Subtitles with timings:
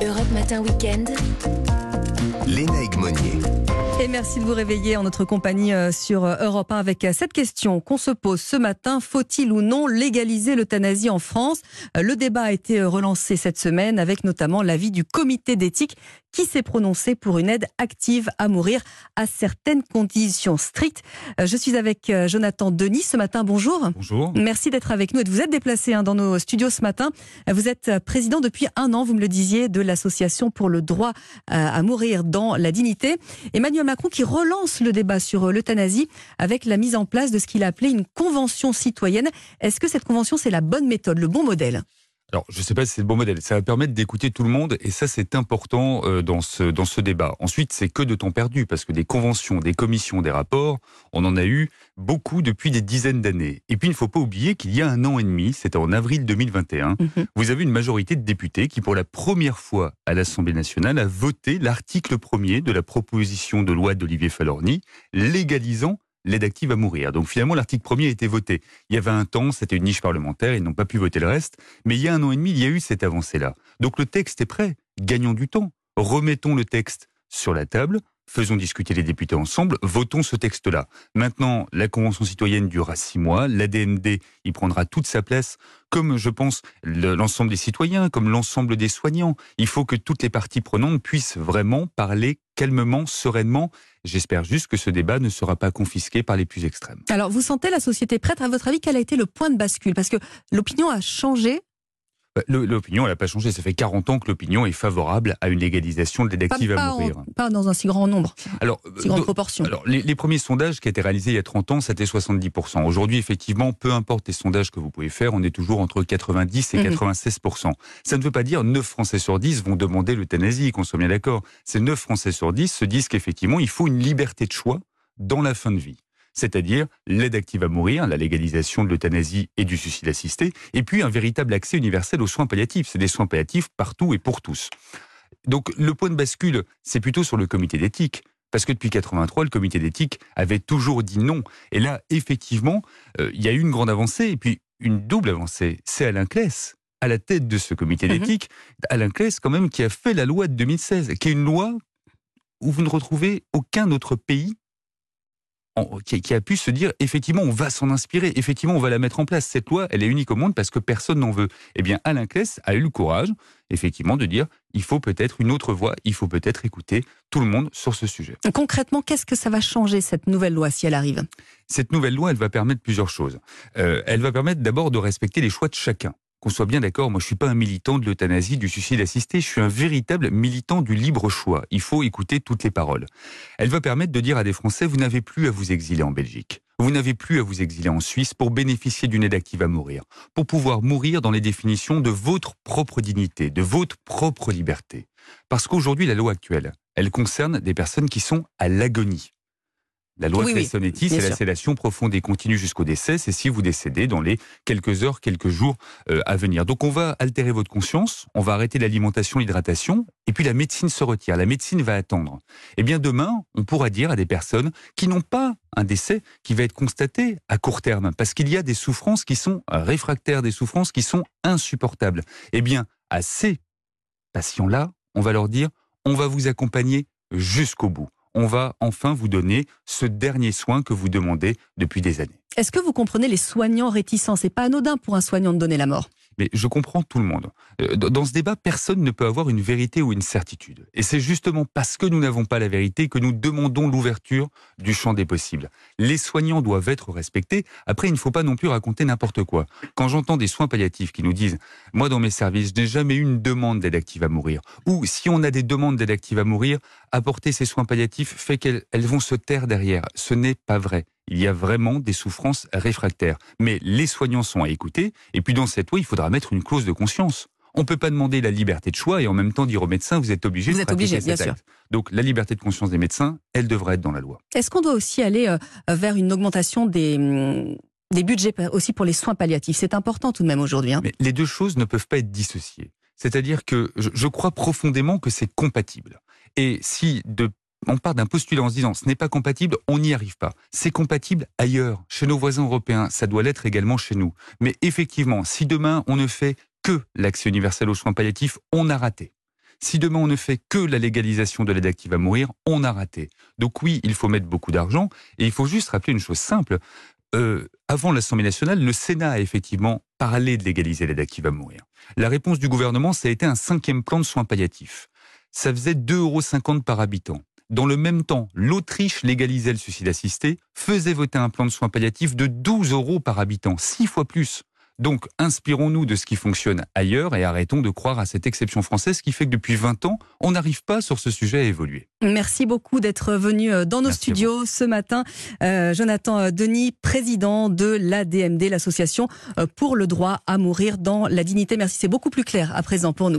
[0.00, 1.10] Europe Matin Weekend.
[2.46, 3.42] Léna Egmonier.
[4.00, 7.12] Et merci de vous réveiller en notre compagnie euh, sur euh, Europe 1 avec euh,
[7.12, 9.00] cette question qu'on se pose ce matin.
[9.00, 11.62] Faut-il ou non légaliser l'euthanasie en France?
[12.00, 15.96] Le débat a été relancé cette semaine avec notamment l'avis du comité d'éthique
[16.30, 18.82] qui s'est prononcé pour une aide active à mourir
[19.16, 21.02] à certaines conditions strictes.
[21.42, 23.44] Je suis avec Jonathan Denis ce matin.
[23.44, 23.90] Bonjour.
[23.94, 24.32] Bonjour.
[24.36, 27.10] Merci d'être avec nous et de vous être déplacé hein, dans nos studios ce matin.
[27.50, 31.12] Vous êtes président depuis un an, vous me le disiez, de l'association pour le droit
[31.46, 33.16] à mourir dans la dignité.
[33.54, 37.38] Emmanuel Macron qui relance le débat sur euh, l'euthanasie avec la mise en place de
[37.38, 39.30] ce qu'il a appelé une convention citoyenne.
[39.62, 41.82] Est-ce que cette convention, c'est la bonne méthode, le bon modèle?
[42.30, 43.40] Alors, je ne sais pas si c'est le bon modèle.
[43.40, 46.84] Ça va permettre d'écouter tout le monde et ça, c'est important euh, dans, ce, dans
[46.84, 47.34] ce débat.
[47.40, 50.78] Ensuite, c'est que de temps perdu parce que des conventions, des commissions, des rapports,
[51.14, 53.62] on en a eu beaucoup depuis des dizaines d'années.
[53.70, 55.78] Et puis, il ne faut pas oublier qu'il y a un an et demi, c'était
[55.78, 57.26] en avril 2021, mhm.
[57.34, 61.06] vous avez une majorité de députés qui, pour la première fois à l'Assemblée nationale, a
[61.06, 64.82] voté l'article premier de la proposition de loi d'Olivier Falorni
[65.14, 67.12] légalisant l'aide active à mourir.
[67.12, 68.62] Donc finalement, l'article premier a été voté.
[68.90, 71.28] Il y avait un temps, c'était une niche parlementaire, ils n'ont pas pu voter le
[71.28, 71.56] reste.
[71.84, 73.54] Mais il y a un an et demi, il y a eu cette avancée-là.
[73.80, 74.76] Donc le texte est prêt.
[75.00, 75.72] Gagnons du temps.
[75.96, 78.00] Remettons le texte sur la table.
[78.30, 80.86] Faisons discuter les députés ensemble, votons ce texte-là.
[81.14, 85.56] Maintenant, la Convention citoyenne durera six mois, l'ADND y prendra toute sa place,
[85.88, 89.34] comme je pense l'ensemble des citoyens, comme l'ensemble des soignants.
[89.56, 93.70] Il faut que toutes les parties prenantes puissent vraiment parler calmement, sereinement.
[94.04, 97.02] J'espère juste que ce débat ne sera pas confisqué par les plus extrêmes.
[97.08, 98.42] Alors, vous sentez la société prête?
[98.42, 99.94] À votre avis, quel a été le point de bascule?
[99.94, 100.18] Parce que
[100.52, 101.60] l'opinion a changé
[102.46, 103.52] l'opinion, elle n'a pas changé.
[103.52, 106.90] Ça fait 40 ans que l'opinion est favorable à une légalisation de l'aide active à
[106.90, 107.22] mourir.
[107.36, 109.64] pas dans un si grand nombre, alors, si grande proportion.
[109.64, 112.84] Alors, les, premiers sondages qui étaient réalisés il y a 30 ans, c'était 70%.
[112.84, 116.74] Aujourd'hui, effectivement, peu importe les sondages que vous pouvez faire, on est toujours entre 90
[116.74, 117.68] et 96%.
[117.68, 117.74] Mhm.
[118.04, 121.08] Ça ne veut pas dire 9 Français sur 10 vont demander l'euthanasie, qu'on soit bien
[121.08, 121.42] d'accord.
[121.64, 124.80] C'est 9 Français sur 10 se disent qu'effectivement, il faut une liberté de choix
[125.18, 125.98] dans la fin de vie
[126.38, 131.02] c'est-à-dire l'aide active à mourir, la légalisation de l'euthanasie et du suicide assisté, et puis
[131.02, 132.88] un véritable accès universel aux soins palliatifs.
[132.88, 134.70] C'est des soins palliatifs partout et pour tous.
[135.46, 138.22] Donc le point de bascule, c'est plutôt sur le comité d'éthique.
[138.50, 141.42] Parce que depuis 83, le comité d'éthique avait toujours dit non.
[141.70, 142.82] Et là, effectivement,
[143.20, 145.80] euh, il y a eu une grande avancée, et puis une double avancée.
[145.84, 148.18] C'est Alain Claes, à la tête de ce comité mhm.
[148.18, 148.48] d'éthique.
[148.88, 151.76] Alain Claes, quand même, qui a fait la loi de 2016, qui est une loi
[152.60, 154.54] où vous ne retrouvez aucun autre pays
[156.04, 159.20] qui, a pu se dire effectivement on va s'en inspirer, effectivement on va la mettre
[159.20, 159.46] en place.
[159.46, 161.48] Cette loi, elle est unique au monde parce que personne n'en veut.
[161.76, 163.28] Eh bien, Alain Claes a eu le courage,
[163.70, 167.46] effectivement, de dire il faut peut-être une autre voie, il faut peut-être écouter tout le
[167.46, 168.36] monde sur ce sujet.
[168.54, 171.24] Concrètement, qu'est-ce que ça va changer cette nouvelle loi si elle arrive?
[171.66, 173.38] Cette nouvelle loi, elle va permettre plusieurs choses.
[173.76, 177.10] Euh, elle va permettre d'abord de respecter les choix de chacun qu'on soit bien d'accord,
[177.10, 180.30] moi je suis pas un militant de l'euthanasie, du suicide assisté, je suis un véritable
[180.30, 181.64] militant du libre choix.
[181.70, 183.06] Il faut écouter toutes les paroles.
[183.58, 186.10] Elle va permettre de dire à des Français, vous n'avez plus à vous exiler en
[186.10, 186.62] Belgique.
[186.78, 190.04] Vous n'avez plus à vous exiler en Suisse pour bénéficier d'une aide active à mourir,
[190.34, 195.08] pour pouvoir mourir dans les définitions de votre propre dignité, de votre propre liberté.
[195.48, 199.32] Parce qu'aujourd'hui, la loi actuelle, elle concerne des personnes qui sont à l'agonie.
[200.20, 203.18] La loi oui, c'est la sédation profonde et continue jusqu'au décès.
[203.18, 205.76] C'est si vous décédez dans les quelques heures, quelques jours
[206.10, 206.66] euh, à venir.
[206.66, 210.88] Donc on va altérer votre conscience, on va arrêter l'alimentation, l'hydratation, et puis la médecine
[210.88, 211.36] se retire.
[211.36, 212.40] La médecine va attendre.
[212.76, 216.54] Eh bien demain, on pourra dire à des personnes qui n'ont pas un décès qui
[216.54, 220.42] va être constaté à court terme, parce qu'il y a des souffrances qui sont réfractaires,
[220.42, 222.22] des souffrances qui sont insupportables.
[222.52, 223.58] Eh bien, à ces
[224.32, 225.68] patients-là, on va leur dire,
[226.04, 230.92] on va vous accompagner jusqu'au bout on va enfin vous donner ce dernier soin que
[230.92, 232.38] vous demandez depuis des années.
[232.56, 234.36] Est-ce que vous comprenez les soignants réticents?
[234.36, 236.08] C'est pas anodin pour un soignant de donner la mort.
[236.38, 237.50] Mais je comprends tout le monde.
[237.80, 240.86] Euh, dans ce débat, personne ne peut avoir une vérité ou une certitude.
[240.94, 244.48] Et c'est justement parce que nous n'avons pas la vérité que nous demandons l'ouverture
[244.78, 245.70] du champ des possibles.
[245.98, 247.64] Les soignants doivent être respectés.
[247.86, 249.66] Après, il ne faut pas non plus raconter n'importe quoi.
[249.94, 251.58] Quand j'entends des soins palliatifs qui nous disent
[251.92, 255.04] «Moi, dans mes services, je n'ai jamais eu une demande d'aide active à mourir» ou
[255.06, 256.78] «Si on a des demandes d'aide active à mourir,
[257.12, 260.02] apporter ces soins palliatifs fait qu'elles vont se taire derrière».
[260.14, 263.38] Ce n'est pas vrai il y a vraiment des souffrances réfractaires.
[263.60, 266.62] Mais les soignants sont à écouter, et puis dans cette loi, il faudra mettre une
[266.62, 267.48] clause de conscience.
[267.74, 269.86] On ne peut pas demander la liberté de choix et en même temps dire aux
[269.86, 271.54] médecins, vous êtes obligés vous de êtes obligé, bien sûr.
[271.90, 274.38] Donc la liberté de conscience des médecins, elle devrait être dans la loi.
[274.54, 275.58] Est-ce qu'on doit aussi aller euh,
[275.94, 277.78] vers une augmentation des,
[278.12, 279.76] des budgets aussi pour les soins palliatifs?
[279.76, 280.92] C'est important tout de même aujourd'hui.
[280.92, 281.02] Hein.
[281.04, 282.90] Mais les deux choses ne peuvent pas être dissociées.
[283.14, 286.20] C'est-à-dire que je crois profondément que c'est compatible.
[286.56, 287.50] Et si de
[287.86, 290.52] on part d'un postulat en se disant ce n'est pas compatible, on n'y arrive pas.
[290.72, 294.32] C'est compatible ailleurs, chez nos voisins européens, ça doit l'être également chez nous.
[294.60, 298.96] Mais effectivement, si demain on ne fait que l'accès universel aux soins palliatifs, on a
[298.98, 299.32] raté.
[299.80, 302.92] Si demain on ne fait que la légalisation de l'aide active à mourir, on a
[302.92, 303.30] raté.
[303.58, 305.08] Donc oui, il faut mettre beaucoup d'argent
[305.38, 306.78] et il faut juste rappeler une chose simple.
[307.34, 311.80] Euh, avant l'Assemblée nationale, le Sénat a effectivement parlé de légaliser l'aide active à mourir.
[312.16, 315.08] La réponse du gouvernement, ça a été un cinquième plan de soins palliatifs.
[315.52, 317.42] Ça faisait 2,50 euros par habitant.
[317.70, 321.90] Dans le même temps, l'Autriche légalisait le suicide assisté, faisait voter un plan de soins
[321.90, 324.62] palliatifs de 12 euros par habitant, six fois plus.
[324.98, 329.20] Donc, inspirons-nous de ce qui fonctionne ailleurs et arrêtons de croire à cette exception française
[329.22, 332.08] qui fait que depuis 20 ans, on n'arrive pas sur ce sujet à évoluer.
[332.20, 335.22] Merci beaucoup d'être venu euh, dans nos studios ce matin.
[335.62, 339.28] Euh, Jonathan euh, Denis, président de l'ADMD, l'association
[339.76, 341.76] pour le droit à mourir dans la dignité.
[341.76, 343.36] Merci, c'est beaucoup plus clair à présent pour nous.